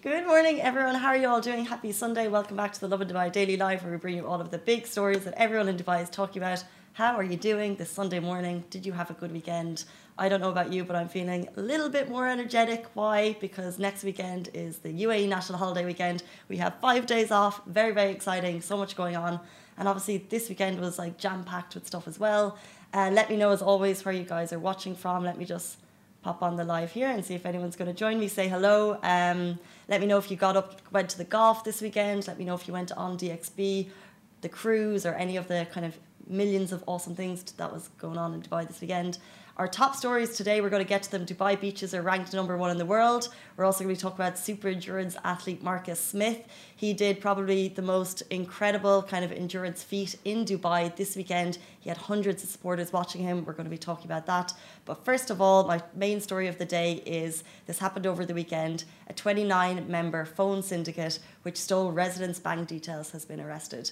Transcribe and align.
Good 0.00 0.28
morning, 0.28 0.60
everyone. 0.60 0.94
How 0.94 1.08
are 1.08 1.16
you 1.16 1.26
all 1.26 1.40
doing? 1.40 1.64
Happy 1.64 1.90
Sunday. 1.90 2.28
Welcome 2.28 2.56
back 2.56 2.72
to 2.72 2.78
the 2.78 2.86
Lovin 2.86 3.08
Dubai 3.08 3.32
Daily 3.32 3.56
Live, 3.56 3.82
where 3.82 3.90
we 3.90 3.98
bring 3.98 4.14
you 4.14 4.28
all 4.28 4.40
of 4.40 4.52
the 4.52 4.58
big 4.58 4.86
stories 4.86 5.24
that 5.24 5.34
everyone 5.36 5.68
in 5.68 5.76
Dubai 5.76 6.00
is 6.00 6.08
talking 6.08 6.40
about. 6.40 6.62
How 6.92 7.16
are 7.16 7.24
you 7.24 7.36
doing 7.36 7.74
this 7.74 7.90
Sunday 7.90 8.20
morning? 8.20 8.62
Did 8.70 8.86
you 8.86 8.92
have 8.92 9.10
a 9.10 9.14
good 9.14 9.32
weekend? 9.32 9.86
I 10.16 10.28
don't 10.28 10.40
know 10.40 10.50
about 10.50 10.72
you, 10.72 10.84
but 10.84 10.94
I'm 10.94 11.08
feeling 11.08 11.48
a 11.56 11.60
little 11.60 11.88
bit 11.88 12.08
more 12.08 12.28
energetic. 12.28 12.86
Why? 12.94 13.36
Because 13.40 13.80
next 13.80 14.04
weekend 14.04 14.50
is 14.54 14.78
the 14.78 15.02
UAE 15.02 15.28
National 15.28 15.58
Holiday 15.58 15.84
Weekend. 15.84 16.22
We 16.48 16.58
have 16.58 16.76
five 16.80 17.06
days 17.06 17.32
off. 17.32 17.60
Very, 17.66 17.90
very 17.90 18.12
exciting. 18.12 18.60
So 18.60 18.76
much 18.76 18.94
going 18.94 19.16
on. 19.16 19.40
And 19.78 19.88
obviously, 19.88 20.18
this 20.18 20.48
weekend 20.48 20.78
was 20.78 20.96
like 20.96 21.18
jam 21.18 21.42
packed 21.42 21.74
with 21.74 21.88
stuff 21.88 22.06
as 22.06 22.20
well. 22.20 22.56
Uh, 22.94 23.10
let 23.12 23.30
me 23.30 23.36
know, 23.36 23.50
as 23.50 23.62
always, 23.62 24.04
where 24.04 24.14
you 24.14 24.22
guys 24.22 24.52
are 24.52 24.60
watching 24.60 24.94
from. 24.94 25.24
Let 25.24 25.38
me 25.38 25.44
just 25.44 25.78
pop 26.22 26.42
on 26.42 26.56
the 26.56 26.64
live 26.64 26.92
here 26.92 27.08
and 27.08 27.24
see 27.24 27.34
if 27.34 27.46
anyone's 27.46 27.76
going 27.76 27.90
to 27.90 27.96
join 27.96 28.18
me. 28.18 28.28
Say 28.28 28.48
hello. 28.48 28.98
Um, 29.02 29.58
let 29.88 30.00
me 30.00 30.06
know 30.06 30.18
if 30.18 30.30
you 30.30 30.36
got 30.36 30.56
up, 30.56 30.80
went 30.92 31.08
to 31.10 31.18
the 31.18 31.24
golf 31.24 31.64
this 31.64 31.80
weekend. 31.80 32.26
Let 32.26 32.38
me 32.38 32.44
know 32.44 32.54
if 32.54 32.66
you 32.66 32.72
went 32.72 32.92
on 32.92 33.16
DXB, 33.16 33.88
the 34.40 34.48
cruise, 34.48 35.06
or 35.06 35.14
any 35.14 35.36
of 35.36 35.48
the 35.48 35.66
kind 35.72 35.86
of 35.86 35.96
millions 36.28 36.72
of 36.72 36.84
awesome 36.86 37.14
things 37.14 37.42
that 37.42 37.72
was 37.72 37.88
going 37.98 38.18
on 38.18 38.34
in 38.34 38.42
Dubai 38.42 38.66
this 38.66 38.80
weekend. 38.80 39.18
Our 39.58 39.66
top 39.66 39.96
stories 39.96 40.36
today, 40.36 40.60
we're 40.60 40.70
going 40.70 40.84
to 40.84 40.88
get 40.88 41.02
to 41.02 41.10
them. 41.10 41.26
Dubai 41.26 41.60
beaches 41.60 41.92
are 41.92 42.00
ranked 42.00 42.32
number 42.32 42.56
one 42.56 42.70
in 42.70 42.78
the 42.78 42.86
world. 42.86 43.28
We're 43.56 43.64
also 43.64 43.82
going 43.82 43.92
to 43.92 43.98
be 43.98 44.00
talking 44.00 44.24
about 44.24 44.38
super 44.38 44.68
endurance 44.68 45.16
athlete 45.24 45.64
Marcus 45.64 45.98
Smith. 45.98 46.46
He 46.76 46.92
did 46.92 47.20
probably 47.20 47.66
the 47.66 47.82
most 47.82 48.22
incredible 48.30 49.02
kind 49.02 49.24
of 49.24 49.32
endurance 49.32 49.82
feat 49.82 50.14
in 50.24 50.44
Dubai 50.44 50.94
this 50.94 51.16
weekend. 51.16 51.58
He 51.80 51.88
had 51.88 51.98
hundreds 51.98 52.44
of 52.44 52.50
supporters 52.50 52.92
watching 52.92 53.20
him. 53.20 53.44
We're 53.44 53.52
going 53.52 53.64
to 53.64 53.70
be 53.70 53.78
talking 53.78 54.06
about 54.06 54.26
that. 54.26 54.52
But 54.84 55.04
first 55.04 55.28
of 55.28 55.40
all, 55.40 55.66
my 55.66 55.82
main 55.92 56.20
story 56.20 56.46
of 56.46 56.58
the 56.58 56.64
day 56.64 57.02
is 57.04 57.42
this 57.66 57.80
happened 57.80 58.06
over 58.06 58.24
the 58.24 58.34
weekend. 58.34 58.84
A 59.08 59.12
29 59.12 59.90
member 59.90 60.24
phone 60.24 60.62
syndicate 60.62 61.18
which 61.42 61.56
stole 61.56 61.90
residents' 61.90 62.38
bank 62.38 62.68
details 62.68 63.10
has 63.10 63.24
been 63.24 63.40
arrested. 63.40 63.90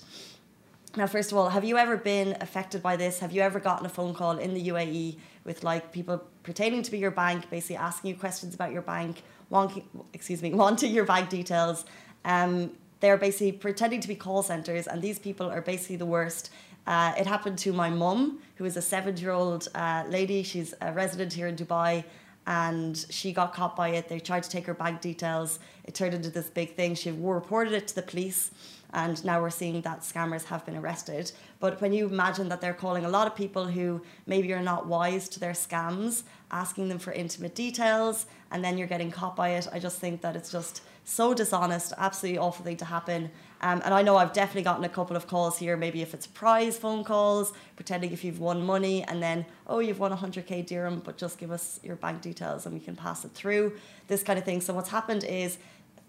Now, 0.95 1.07
first 1.07 1.31
of 1.31 1.37
all, 1.37 1.51
have 1.51 1.65
you 1.65 1.77
ever 1.77 1.97
been 1.97 2.37
affected 2.41 2.83
by 2.83 2.97
this? 2.97 3.19
Have 3.19 3.33
you 3.33 3.43
ever 3.43 3.61
gotten 3.61 3.85
a 3.85 3.89
phone 3.89 4.15
call 4.15 4.39
in 4.39 4.55
the 4.55 4.69
UAE 4.69 5.19
with 5.45 5.63
like 5.63 5.93
people 5.93 6.23
pretending 6.43 6.83
to 6.83 6.91
be 6.91 6.99
your 6.99 7.11
bank, 7.11 7.51
basically 7.51 7.77
asking 7.77 8.11
you 8.11 8.17
questions 8.17 8.55
about 8.55 8.73
your 8.73 8.83
bank, 8.83 9.23
wanting, 9.51 9.87
excuse 10.15 10.41
me, 10.43 10.55
wanting 10.65 10.93
your 10.95 11.05
bank 11.05 11.29
details? 11.29 11.85
Um, 12.25 12.73
they're 13.01 13.19
basically 13.19 13.53
pretending 13.53 14.01
to 14.01 14.09
be 14.09 14.15
call 14.15 14.43
centers, 14.43 14.87
and 14.87 15.03
these 15.03 15.19
people 15.19 15.51
are 15.51 15.61
basically 15.61 15.97
the 15.97 16.07
worst. 16.07 16.51
Uh, 16.87 17.13
it 17.19 17.27
happened 17.27 17.59
to 17.59 17.73
my 17.73 17.91
mum, 17.91 18.41
who 18.55 18.65
is 18.65 18.77
a 18.77 18.83
seven-year-old 18.83 19.69
uh, 19.75 20.05
lady. 20.09 20.43
She's 20.43 20.73
a 20.81 20.93
resident 20.93 21.33
here 21.33 21.47
in 21.47 21.57
Dubai, 21.57 22.05
and 22.47 23.05
she 23.11 23.33
got 23.33 23.53
caught 23.53 23.77
by 23.77 23.89
it. 23.91 24.09
They 24.09 24.19
tried 24.19 24.45
to 24.45 24.51
take 24.51 24.67
her 24.67 24.75
bank 24.75 25.03
details. 25.03 25.59
It 25.85 25.95
turned 25.95 26.15
into 26.15 26.31
this 26.31 26.49
big 26.49 26.75
thing. 26.75 26.95
She 26.95 27.11
reported 27.11 27.75
it 27.75 27.89
to 27.89 27.95
the 27.97 28.03
police 28.03 28.51
and 28.93 29.25
now 29.25 29.41
we're 29.41 29.51
seeing 29.51 29.81
that 29.83 30.01
scammers 30.01 30.45
have 30.45 30.65
been 30.65 30.77
arrested. 30.77 31.33
But 31.61 31.81
when 31.81 31.93
you 31.93 32.07
imagine 32.07 32.49
that 32.49 32.61
they're 32.61 32.75
calling 32.75 33.05
a 33.05 33.09
lot 33.09 33.27
of 33.27 33.35
people 33.35 33.67
who 33.67 34.03
maybe 34.27 34.53
are 34.53 34.63
not 34.63 34.87
wise 34.87 35.29
to 35.31 35.41
their 35.41 35.53
scams, 35.53 36.23
asking 36.51 36.89
them 36.89 36.99
for 36.99 37.13
intimate 37.13 37.55
details, 37.55 38.27
and 38.51 38.65
then 38.65 38.79
you're 38.79 38.87
getting 38.87 39.11
caught 39.11 39.37
by 39.37 39.51
it, 39.51 39.67
I 39.73 39.79
just 39.79 39.99
think 39.99 40.21
that 40.21 40.37
it's 40.37 40.51
just 40.51 40.83
so 41.05 41.33
dishonest, 41.33 41.93
absolutely 41.99 42.39
awful 42.39 42.65
thing 42.65 42.77
to 42.77 42.85
happen. 42.85 43.31
Um, 43.61 43.81
and 43.85 43.95
I 43.95 44.03
know 44.03 44.17
I've 44.17 44.33
definitely 44.33 44.63
gotten 44.63 44.85
a 44.85 44.89
couple 44.89 45.17
of 45.17 45.27
calls 45.29 45.57
here, 45.57 45.77
maybe 45.77 46.03
if 46.03 46.13
it's 46.13 46.27
prize 46.27 46.77
phone 46.77 47.05
calls, 47.05 47.53
pretending 47.77 48.13
if 48.13 48.25
you've 48.25 48.41
won 48.41 48.65
money, 48.67 49.05
and 49.05 49.23
then, 49.23 49.47
oh, 49.67 49.79
you've 49.79 50.01
won 50.01 50.13
100k 50.13 50.67
dirham, 50.67 51.01
but 51.05 51.17
just 51.17 51.39
give 51.39 51.53
us 51.53 51.81
your 51.83 51.97
bank 51.97 52.23
details 52.23 52.67
and 52.67 52.75
we 52.75 52.81
can 52.81 52.97
pass 52.97 53.25
it 53.25 53.31
through, 53.33 53.77
this 54.09 54.23
kind 54.23 54.39
of 54.39 54.45
thing. 54.45 54.61
So 54.61 54.75
what's 54.75 54.91
happened 54.91 55.25
is 55.25 55.59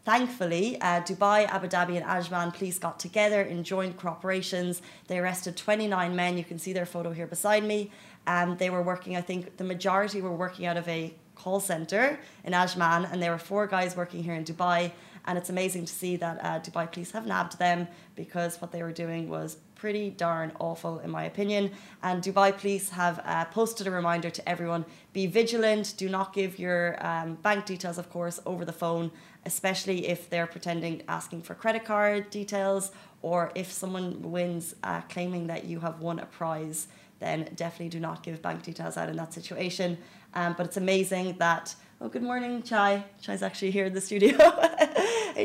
Thankfully, 0.07 0.79
uh, 0.79 1.01
Dubai, 1.01 1.45
Abu 1.47 1.67
Dhabi, 1.67 1.97
and 1.97 2.05
Ajman 2.05 2.53
police 2.53 2.79
got 2.79 2.97
together 2.97 3.41
in 3.41 3.61
joint 3.65 3.97
cooperations. 3.97 4.79
They 5.07 5.19
arrested 5.19 5.57
29 5.57 6.15
men. 6.15 6.37
You 6.37 6.45
can 6.45 6.59
see 6.59 6.71
their 6.71 6.85
photo 6.85 7.11
here 7.11 7.27
beside 7.27 7.65
me. 7.65 7.91
And 8.25 8.51
um, 8.51 8.57
they 8.57 8.69
were 8.69 8.81
working, 8.81 9.17
I 9.17 9.21
think 9.21 9.57
the 9.57 9.65
majority 9.65 10.21
were 10.21 10.31
working 10.31 10.65
out 10.65 10.77
of 10.77 10.87
a 10.87 11.13
call 11.35 11.59
center 11.59 12.17
in 12.45 12.53
Ajman, 12.53 13.11
and 13.11 13.21
there 13.21 13.31
were 13.31 13.37
four 13.37 13.67
guys 13.67 13.97
working 13.97 14.23
here 14.23 14.33
in 14.33 14.45
Dubai. 14.45 14.93
And 15.25 15.37
it's 15.37 15.49
amazing 15.49 15.83
to 15.87 15.93
see 15.93 16.15
that 16.15 16.39
uh, 16.41 16.61
Dubai 16.61 16.89
police 16.89 17.11
have 17.11 17.27
nabbed 17.27 17.59
them 17.59 17.89
because 18.15 18.61
what 18.61 18.71
they 18.71 18.83
were 18.83 18.93
doing 18.93 19.27
was 19.27 19.57
pretty 19.77 20.09
darn 20.09 20.51
awful, 20.59 20.99
in 20.99 21.09
my 21.09 21.23
opinion. 21.25 21.71
And 22.03 22.23
Dubai 22.23 22.57
police 22.57 22.89
have 22.89 23.21
uh, 23.23 23.45
posted 23.45 23.87
a 23.87 23.91
reminder 23.91 24.29
to 24.29 24.49
everyone 24.49 24.85
be 25.13 25.27
vigilant, 25.27 25.93
do 25.97 26.09
not 26.09 26.33
give 26.33 26.59
your 26.59 26.97
um, 27.05 27.35
bank 27.35 27.65
details, 27.65 27.97
of 27.97 28.09
course, 28.09 28.39
over 28.45 28.65
the 28.65 28.73
phone, 28.73 29.11
especially 29.45 30.07
if 30.07 30.29
they're 30.29 30.47
pretending 30.47 31.03
asking 31.07 31.41
for 31.43 31.53
credit 31.55 31.85
card 31.85 32.29
details 32.29 32.91
or 33.21 33.51
if 33.55 33.71
someone 33.71 34.21
wins 34.21 34.75
uh, 34.83 35.01
claiming 35.09 35.47
that 35.47 35.65
you 35.65 35.79
have 35.79 36.01
won 36.01 36.19
a 36.19 36.25
prize. 36.25 36.87
Then 37.19 37.49
definitely 37.55 37.89
do 37.89 37.99
not 37.99 38.21
give 38.21 38.41
bank 38.41 38.61
details 38.63 38.95
out 38.97 39.09
in 39.09 39.15
that 39.15 39.33
situation. 39.33 39.97
Um, 40.35 40.53
but 40.55 40.67
it's 40.67 40.77
amazing 40.77 41.37
that 41.39 41.75
Oh, 41.99 42.09
good 42.09 42.21
morning, 42.21 42.61
Chai. 42.61 43.05
Chai's 43.23 43.41
actually 43.41 43.71
here 43.71 43.85
in 43.85 43.93
the 43.95 44.01
studio. 44.01 44.37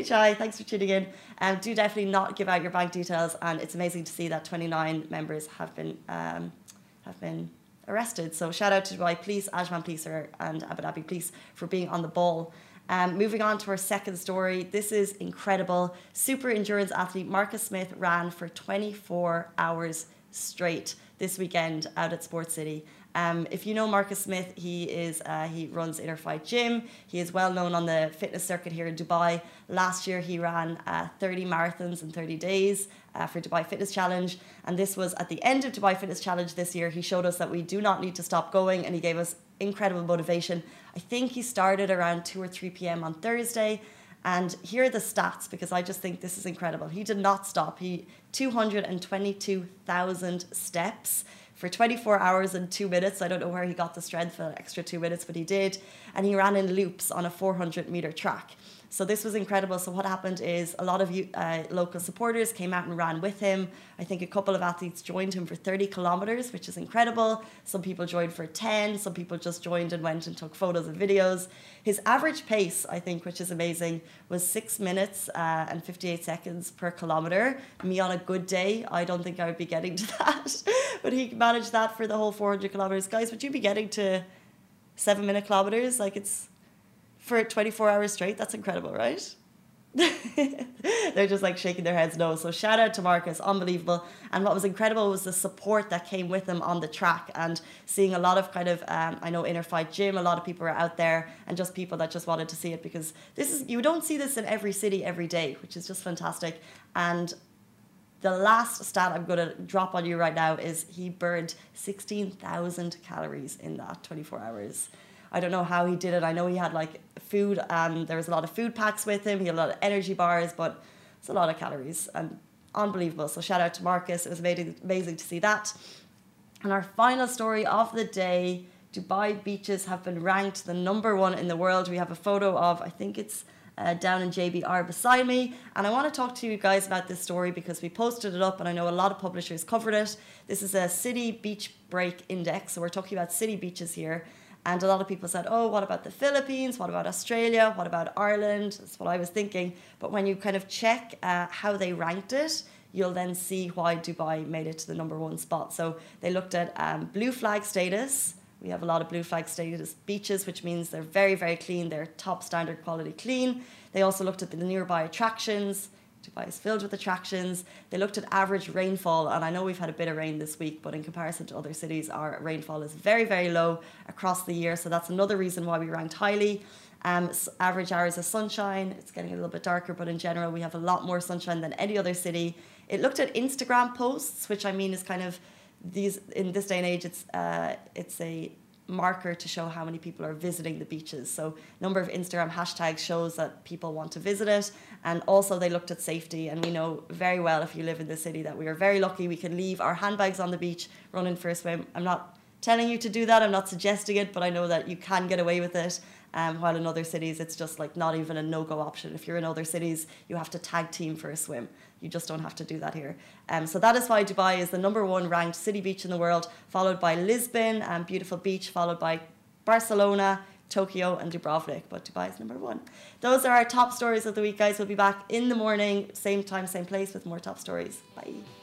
Chai, 0.01 0.33
thanks 0.33 0.57
for 0.57 0.63
tuning 0.63 0.89
in. 0.89 1.07
Um, 1.39 1.59
do 1.61 1.75
definitely 1.75 2.11
not 2.11 2.35
give 2.35 2.49
out 2.49 2.61
your 2.63 2.71
bank 2.71 2.91
details, 2.91 3.35
and 3.41 3.61
it's 3.61 3.75
amazing 3.75 4.05
to 4.05 4.11
see 4.11 4.27
that 4.29 4.43
29 4.43 5.07
members 5.09 5.47
have 5.47 5.75
been 5.75 5.97
um, 6.09 6.51
have 7.01 7.19
been 7.19 7.49
arrested. 7.87 8.33
So 8.33 8.51
shout 8.51 8.73
out 8.73 8.85
to 8.85 8.95
Dubai 8.95 9.21
Police, 9.21 9.49
Ajman 9.53 9.83
Police, 9.83 10.07
and 10.07 10.63
Abu 10.63 10.81
Dhabi 10.81 11.05
Police 11.05 11.31
for 11.53 11.67
being 11.67 11.89
on 11.89 12.01
the 12.01 12.07
ball. 12.07 12.53
Um, 12.89 13.17
moving 13.17 13.41
on 13.41 13.57
to 13.59 13.71
our 13.71 13.77
second 13.77 14.17
story, 14.17 14.63
this 14.63 14.91
is 14.91 15.13
incredible. 15.13 15.95
Super 16.11 16.49
endurance 16.49 16.91
athlete 16.91 17.27
Marcus 17.27 17.63
Smith 17.63 17.93
ran 17.97 18.29
for 18.29 18.49
24 18.49 19.51
hours 19.57 20.07
straight 20.31 20.95
this 21.17 21.37
weekend 21.37 21.87
out 21.95 22.11
at 22.11 22.23
Sports 22.23 22.53
City. 22.53 22.85
Um, 23.15 23.47
if 23.51 23.67
you 23.67 23.73
know 23.73 23.87
Marcus 23.87 24.19
Smith, 24.19 24.53
he 24.55 24.85
is 24.85 25.21
uh, 25.25 25.47
he 25.47 25.67
runs 25.67 25.99
Inner 25.99 26.15
Fight 26.15 26.43
Gym. 26.43 26.83
He 27.05 27.19
is 27.19 27.31
well 27.31 27.53
known 27.53 27.75
on 27.75 27.85
the 27.85 28.11
fitness 28.17 28.43
circuit 28.43 28.73
here 28.73 28.87
in 28.87 28.95
Dubai. 28.95 29.41
Last 29.69 30.07
year, 30.07 30.19
he 30.19 30.39
ran 30.39 30.79
uh, 30.87 31.09
30 31.19 31.45
marathons 31.45 32.01
in 32.01 32.11
30 32.11 32.37
days 32.37 32.87
uh, 33.13 33.27
for 33.27 33.39
Dubai 33.39 33.65
Fitness 33.65 33.91
Challenge, 33.91 34.39
and 34.65 34.79
this 34.79 34.97
was 34.97 35.13
at 35.15 35.29
the 35.29 35.41
end 35.43 35.63
of 35.63 35.73
Dubai 35.73 35.95
Fitness 35.95 36.19
Challenge 36.19 36.55
this 36.55 36.75
year. 36.75 36.89
He 36.89 37.01
showed 37.01 37.25
us 37.25 37.37
that 37.37 37.51
we 37.51 37.61
do 37.61 37.81
not 37.81 38.01
need 38.01 38.15
to 38.15 38.23
stop 38.23 38.51
going, 38.51 38.85
and 38.85 38.95
he 38.95 39.01
gave 39.01 39.17
us 39.17 39.35
incredible 39.59 40.03
motivation. 40.03 40.63
I 40.95 40.99
think 40.99 41.31
he 41.31 41.43
started 41.43 41.91
around 41.91 42.25
2 42.25 42.41
or 42.41 42.47
3 42.47 42.71
p.m. 42.71 43.03
on 43.03 43.13
Thursday. 43.13 43.81
And 44.25 44.55
here 44.61 44.85
are 44.85 44.89
the 44.89 44.99
stats 44.99 45.49
because 45.49 45.73
I 45.73 45.81
just 45.81 45.99
think 45.99 46.21
this 46.21 46.37
is 46.37 46.45
incredible. 46.45 46.87
He 46.87 47.03
did 47.03 47.17
not 47.17 47.45
stop. 47.45 47.79
He 47.79 48.07
222,000 48.31 50.45
steps 50.53 51.25
for 51.63 51.69
24 51.69 52.19
hours 52.19 52.55
and 52.55 52.69
two 52.69 52.89
minutes. 52.89 53.21
I 53.21 53.29
don't 53.29 53.39
know 53.39 53.47
where 53.47 53.63
he 53.63 53.73
got 53.73 53.95
the 53.95 54.01
strength 54.01 54.35
for 54.35 54.43
an 54.43 54.53
extra 54.57 54.83
two 54.83 54.99
minutes, 54.99 55.23
but 55.23 55.33
he 55.33 55.45
did. 55.45 55.77
And 56.13 56.25
he 56.25 56.35
ran 56.35 56.57
in 56.57 56.73
loops 56.73 57.09
on 57.09 57.25
a 57.25 57.29
400 57.29 57.87
meter 57.87 58.11
track. 58.11 58.51
So 58.93 59.03
this 59.05 59.23
was 59.25 59.33
incredible. 59.33 59.79
So 59.79 59.91
what 59.91 60.05
happened 60.05 60.39
is 60.39 60.75
a 60.77 60.85
lot 60.85 61.01
of 61.01 61.09
uh, 61.33 61.63
local 61.71 61.99
supporters 61.99 62.53
came 62.53 62.75
out 62.75 62.85
and 62.85 62.95
ran 62.95 63.21
with 63.21 63.39
him. 63.39 63.67
I 63.97 64.03
think 64.03 64.21
a 64.21 64.27
couple 64.27 64.53
of 64.53 64.61
athletes 64.61 65.01
joined 65.01 65.33
him 65.33 65.47
for 65.47 65.55
30 65.55 65.87
kilometers, 65.87 66.53
which 66.53 66.69
is 66.69 66.77
incredible. 66.77 67.43
Some 67.63 67.81
people 67.81 68.05
joined 68.05 68.33
for 68.33 68.45
10. 68.45 68.99
Some 68.99 69.15
people 69.15 69.39
just 69.39 69.63
joined 69.63 69.93
and 69.93 70.03
went 70.03 70.27
and 70.27 70.37
took 70.37 70.53
photos 70.53 70.85
and 70.85 70.95
videos. 70.95 71.47
His 71.81 71.99
average 72.05 72.45
pace, 72.45 72.85
I 72.87 72.99
think, 72.99 73.25
which 73.25 73.41
is 73.41 73.49
amazing, 73.49 73.99
was 74.29 74.45
six 74.45 74.79
minutes 74.79 75.27
uh, 75.29 75.65
and 75.69 75.83
58 75.83 76.23
seconds 76.23 76.69
per 76.69 76.91
kilometer. 76.91 77.59
Me 77.83 77.99
on 77.99 78.11
a 78.11 78.17
good 78.17 78.45
day, 78.45 78.85
I 78.91 79.05
don't 79.05 79.23
think 79.23 79.39
I 79.39 79.47
would 79.47 79.57
be 79.57 79.65
getting 79.65 79.95
to 79.95 80.07
that. 80.19 80.63
but 81.01 81.13
he 81.13 81.29
managed 81.29 81.71
that 81.71 81.97
for 81.97 82.05
the 82.05 82.15
whole 82.15 82.31
400 82.31 82.71
kilometers. 82.71 83.07
Guys, 83.07 83.31
would 83.31 83.41
you 83.41 83.49
be 83.49 83.59
getting 83.59 83.89
to 83.89 84.23
seven 84.97 85.25
minute 85.25 85.47
kilometers? 85.47 85.99
Like 85.99 86.15
it's 86.15 86.47
for 87.23 87.43
24 87.43 87.89
hours 87.89 88.11
straight. 88.11 88.37
That's 88.37 88.53
incredible, 88.53 88.93
right? 88.93 89.35
They're 89.95 91.27
just 91.27 91.43
like 91.43 91.57
shaking 91.57 91.83
their 91.83 91.93
heads 91.93 92.17
no. 92.17 92.35
So 92.35 92.51
shout 92.51 92.79
out 92.79 92.95
to 92.95 93.01
Marcus, 93.01 93.39
unbelievable. 93.39 94.03
And 94.31 94.43
what 94.43 94.53
was 94.53 94.65
incredible 94.65 95.09
was 95.09 95.23
the 95.23 95.31
support 95.31 95.89
that 95.91 96.07
came 96.07 96.27
with 96.27 96.47
him 96.47 96.61
on 96.63 96.81
the 96.81 96.87
track 96.87 97.31
and 97.35 97.61
seeing 97.85 98.13
a 98.13 98.19
lot 98.19 98.37
of 98.37 98.51
kind 98.51 98.67
of 98.67 98.83
um, 98.87 99.19
I 99.21 99.29
know 99.29 99.45
inner 99.45 99.63
fight 99.63 99.91
gym. 99.91 100.17
A 100.17 100.21
lot 100.21 100.37
of 100.37 100.43
people 100.43 100.65
are 100.65 100.71
out 100.71 100.97
there 100.97 101.29
and 101.47 101.55
just 101.55 101.73
people 101.73 101.97
that 101.99 102.11
just 102.11 102.27
wanted 102.27 102.49
to 102.49 102.55
see 102.55 102.73
it 102.73 102.83
because 102.83 103.13
this 103.35 103.53
is 103.53 103.69
you 103.69 103.81
don't 103.81 104.03
see 104.03 104.17
this 104.17 104.35
in 104.35 104.45
every 104.45 104.73
city 104.73 105.05
every 105.05 105.27
day, 105.27 105.55
which 105.61 105.77
is 105.77 105.87
just 105.87 106.01
fantastic. 106.03 106.59
And 106.95 107.33
the 108.21 108.31
last 108.31 108.83
stat 108.83 109.11
I'm 109.13 109.25
going 109.25 109.49
to 109.49 109.53
drop 109.61 109.95
on 109.95 110.05
you 110.05 110.17
right 110.17 110.33
now 110.33 110.55
is 110.55 110.87
he 110.89 111.09
burned 111.09 111.55
16,000 111.73 112.97
calories 113.03 113.57
in 113.57 113.77
that 113.77 114.01
24 114.03 114.39
hours. 114.39 114.89
I 115.33 115.39
don't 115.39 115.51
know 115.51 115.63
how 115.63 115.85
he 115.85 115.95
did 115.95 116.13
it. 116.13 116.23
I 116.23 116.31
know 116.31 116.47
he 116.47 116.55
had 116.55 116.73
like 116.73 117.01
food, 117.19 117.59
and 117.69 118.07
there 118.07 118.17
was 118.17 118.27
a 118.27 118.31
lot 118.31 118.43
of 118.43 118.51
food 118.51 118.75
packs 118.75 119.05
with 119.05 119.25
him. 119.25 119.39
He 119.39 119.47
had 119.47 119.55
a 119.55 119.57
lot 119.57 119.69
of 119.69 119.77
energy 119.81 120.13
bars, 120.13 120.53
but 120.53 120.83
it's 121.19 121.29
a 121.29 121.33
lot 121.33 121.49
of 121.49 121.57
calories 121.57 122.07
and 122.13 122.39
unbelievable. 122.75 123.27
So 123.27 123.41
shout 123.41 123.59
out 123.59 123.73
to 123.75 123.83
Marcus. 123.83 124.25
It 124.25 124.29
was 124.29 124.39
amazing, 124.39 124.75
amazing 124.83 125.15
to 125.17 125.25
see 125.25 125.39
that. 125.39 125.73
And 126.63 126.71
our 126.71 126.83
final 126.83 127.27
story 127.27 127.65
of 127.65 127.91
the 127.93 128.05
day 128.05 128.65
Dubai 128.93 129.43
beaches 129.43 129.85
have 129.85 130.03
been 130.03 130.21
ranked 130.21 130.65
the 130.65 130.73
number 130.73 131.15
one 131.15 131.33
in 131.33 131.47
the 131.47 131.55
world. 131.55 131.89
We 131.89 131.97
have 131.97 132.11
a 132.11 132.15
photo 132.15 132.55
of, 132.55 132.81
I 132.81 132.89
think 132.89 133.17
it's 133.17 133.43
uh, 133.77 133.95
down 133.95 134.21
in 134.21 134.29
JBR 134.29 134.85
beside 134.85 135.25
me. 135.25 135.55
And 135.75 135.87
I 135.87 135.89
want 135.89 136.05
to 136.11 136.15
talk 136.15 136.35
to 136.35 136.47
you 136.47 136.57
guys 136.57 136.85
about 136.85 137.07
this 137.07 137.19
story 137.19 137.51
because 137.51 137.81
we 137.81 137.89
posted 137.89 138.35
it 138.35 138.41
up 138.41 138.59
and 138.59 138.69
I 138.69 138.71
know 138.71 138.87
a 138.87 138.91
lot 138.91 139.11
of 139.11 139.17
publishers 139.17 139.63
covered 139.63 139.95
it. 139.95 140.15
This 140.45 140.61
is 140.61 140.75
a 140.75 140.87
city 140.87 141.31
beach 141.31 141.73
break 141.89 142.23
index. 142.29 142.73
So 142.73 142.81
we're 142.81 142.89
talking 142.89 143.17
about 143.17 143.31
city 143.31 143.55
beaches 143.55 143.93
here. 143.95 144.25
And 144.65 144.81
a 144.81 144.87
lot 144.87 145.01
of 145.01 145.07
people 145.07 145.27
said, 145.27 145.45
oh, 145.49 145.67
what 145.67 145.83
about 145.83 146.03
the 146.03 146.11
Philippines? 146.11 146.79
What 146.79 146.89
about 146.89 147.05
Australia? 147.05 147.73
What 147.75 147.85
about 147.85 148.13
Ireland? 148.15 148.77
That's 148.79 148.97
what 148.99 149.09
I 149.09 149.17
was 149.17 149.29
thinking. 149.29 149.73
But 149.99 150.11
when 150.11 150.25
you 150.25 150.35
kind 150.35 150.55
of 150.55 150.67
check 150.69 151.15
uh, 151.21 151.47
how 151.49 151.75
they 151.75 151.91
ranked 151.91 152.31
it, 152.31 152.63
you'll 152.93 153.11
then 153.11 153.35
see 153.35 153.67
why 153.69 153.97
Dubai 153.97 154.47
made 154.47 154.67
it 154.67 154.77
to 154.79 154.87
the 154.87 154.95
number 154.95 155.17
one 155.17 155.37
spot. 155.37 155.73
So 155.73 155.97
they 156.21 156.31
looked 156.31 156.55
at 156.55 156.73
um, 156.77 157.05
blue 157.05 157.31
flag 157.31 157.65
status. 157.65 158.35
We 158.61 158.69
have 158.69 158.83
a 158.83 158.85
lot 158.85 159.01
of 159.01 159.09
blue 159.09 159.23
flag 159.23 159.49
status 159.49 159.95
beaches, 160.05 160.45
which 160.45 160.63
means 160.63 160.89
they're 160.89 161.01
very, 161.01 161.35
very 161.35 161.57
clean. 161.57 161.89
They're 161.89 162.05
top 162.17 162.43
standard 162.43 162.83
quality 162.85 163.11
clean. 163.11 163.63
They 163.91 164.03
also 164.03 164.23
looked 164.23 164.41
at 164.41 164.51
the 164.51 164.57
nearby 164.57 165.01
attractions. 165.03 165.89
Dubai 166.23 166.51
filled 166.53 166.83
with 166.83 166.93
attractions. 166.93 167.65
They 167.89 167.97
looked 167.97 168.17
at 168.17 168.25
average 168.31 168.69
rainfall, 168.69 169.27
and 169.27 169.43
I 169.43 169.49
know 169.49 169.63
we've 169.63 169.77
had 169.77 169.89
a 169.89 169.93
bit 169.93 170.07
of 170.07 170.15
rain 170.17 170.39
this 170.39 170.57
week, 170.59 170.81
but 170.81 170.95
in 170.95 171.03
comparison 171.03 171.45
to 171.47 171.57
other 171.57 171.73
cities, 171.73 172.09
our 172.09 172.39
rainfall 172.41 172.81
is 172.81 172.93
very, 172.93 173.25
very 173.25 173.49
low 173.49 173.81
across 174.07 174.43
the 174.43 174.53
year. 174.53 174.75
So 174.75 174.89
that's 174.89 175.09
another 175.09 175.37
reason 175.37 175.65
why 175.65 175.77
we 175.79 175.87
ranked 175.87 176.13
highly. 176.13 176.61
Um, 177.05 177.31
average 177.59 177.91
hours 177.91 178.17
of 178.17 178.23
sunshine, 178.23 178.95
it's 178.97 179.11
getting 179.11 179.31
a 179.31 179.35
little 179.35 179.49
bit 179.49 179.63
darker, 179.63 179.93
but 179.93 180.07
in 180.07 180.17
general, 180.17 180.51
we 180.51 180.61
have 180.61 180.73
a 180.73 180.77
lot 180.77 181.03
more 181.03 181.19
sunshine 181.19 181.59
than 181.59 181.73
any 181.73 181.97
other 181.97 182.13
city. 182.13 182.55
It 182.87 183.01
looked 183.01 183.19
at 183.19 183.33
Instagram 183.35 183.93
posts, 183.93 184.47
which 184.47 184.65
I 184.65 184.71
mean 184.71 184.93
is 184.93 185.03
kind 185.03 185.21
of 185.21 185.37
these 185.83 186.19
in 186.33 186.53
this 186.53 186.67
day 186.67 186.77
and 186.77 186.87
age. 186.87 187.03
It's 187.03 187.25
uh, 187.33 187.75
it's 187.93 188.21
a 188.21 188.51
marker 188.87 189.33
to 189.33 189.47
show 189.47 189.67
how 189.67 189.85
many 189.85 189.97
people 189.97 190.25
are 190.25 190.33
visiting 190.33 190.79
the 190.79 190.85
beaches. 190.85 191.29
So 191.31 191.55
number 191.79 191.99
of 191.99 192.09
Instagram 192.09 192.51
hashtags 192.51 192.99
shows 192.99 193.35
that 193.35 193.63
people 193.63 193.93
want 193.93 194.11
to 194.13 194.19
visit 194.19 194.47
it. 194.47 194.71
And 195.03 195.21
also 195.27 195.57
they 195.57 195.69
looked 195.69 195.91
at 195.91 196.01
safety 196.01 196.49
and 196.49 196.63
we 196.63 196.71
know 196.71 197.03
very 197.09 197.39
well 197.39 197.61
if 197.61 197.75
you 197.75 197.83
live 197.83 197.99
in 197.99 198.07
the 198.07 198.17
city 198.17 198.43
that 198.43 198.57
we 198.57 198.67
are 198.67 198.75
very 198.75 198.99
lucky 198.99 199.27
we 199.27 199.37
can 199.37 199.57
leave 199.57 199.81
our 199.81 199.93
handbags 199.93 200.39
on 200.39 200.51
the 200.51 200.57
beach, 200.57 200.89
run 201.11 201.27
in 201.27 201.35
for 201.35 201.49
a 201.49 201.55
swim. 201.55 201.85
I'm 201.95 202.03
not 202.03 202.37
telling 202.63 202.89
you 202.89 202.97
to 202.97 203.09
do 203.09 203.25
that, 203.25 203.43
I'm 203.43 203.51
not 203.51 203.67
suggesting 203.69 204.15
it, 204.15 204.33
but 204.33 204.41
I 204.41 204.49
know 204.49 204.67
that 204.67 204.87
you 204.87 204.95
can 204.95 205.27
get 205.27 205.39
away 205.39 205.59
with 205.59 205.75
it. 205.75 205.99
Um, 206.33 206.59
while 206.61 206.75
in 206.75 206.87
other 206.87 207.03
cities, 207.03 207.39
it's 207.39 207.55
just 207.55 207.77
like 207.77 207.95
not 207.95 208.15
even 208.15 208.37
a 208.37 208.41
no 208.41 208.63
go 208.63 208.79
option. 208.79 209.13
If 209.13 209.27
you're 209.27 209.37
in 209.37 209.43
other 209.43 209.63
cities, 209.63 210.07
you 210.27 210.35
have 210.35 210.49
to 210.51 210.57
tag 210.57 210.89
team 210.89 211.15
for 211.15 211.29
a 211.29 211.37
swim. 211.37 211.67
You 212.01 212.09
just 212.09 212.27
don't 212.27 212.39
have 212.39 212.55
to 212.55 212.63
do 212.63 212.79
that 212.79 212.95
here. 212.95 213.15
Um, 213.49 213.67
so 213.67 213.77
that 213.79 213.95
is 213.95 214.07
why 214.07 214.23
Dubai 214.23 214.57
is 214.57 214.71
the 214.71 214.79
number 214.79 215.05
one 215.05 215.29
ranked 215.29 215.55
city 215.55 215.79
beach 215.79 216.05
in 216.05 216.11
the 216.11 216.17
world, 216.17 216.49
followed 216.69 216.99
by 216.99 217.13
Lisbon, 217.15 217.83
um, 217.83 218.03
beautiful 218.03 218.37
beach, 218.37 218.69
followed 218.69 218.99
by 218.99 219.19
Barcelona, 219.63 220.41
Tokyo, 220.69 221.17
and 221.17 221.31
Dubrovnik. 221.31 221.83
But 221.89 222.05
Dubai 222.05 222.33
is 222.33 222.39
number 222.39 222.57
one. 222.57 222.79
Those 223.21 223.45
are 223.45 223.55
our 223.55 223.65
top 223.65 223.93
stories 223.93 224.25
of 224.25 224.33
the 224.33 224.41
week, 224.41 224.57
guys. 224.57 224.79
We'll 224.79 224.87
be 224.87 224.95
back 224.95 225.25
in 225.29 225.49
the 225.49 225.55
morning, 225.55 226.09
same 226.13 226.41
time, 226.43 226.65
same 226.65 226.85
place, 226.85 227.13
with 227.13 227.27
more 227.27 227.39
top 227.39 227.59
stories. 227.59 228.01
Bye. 228.15 228.62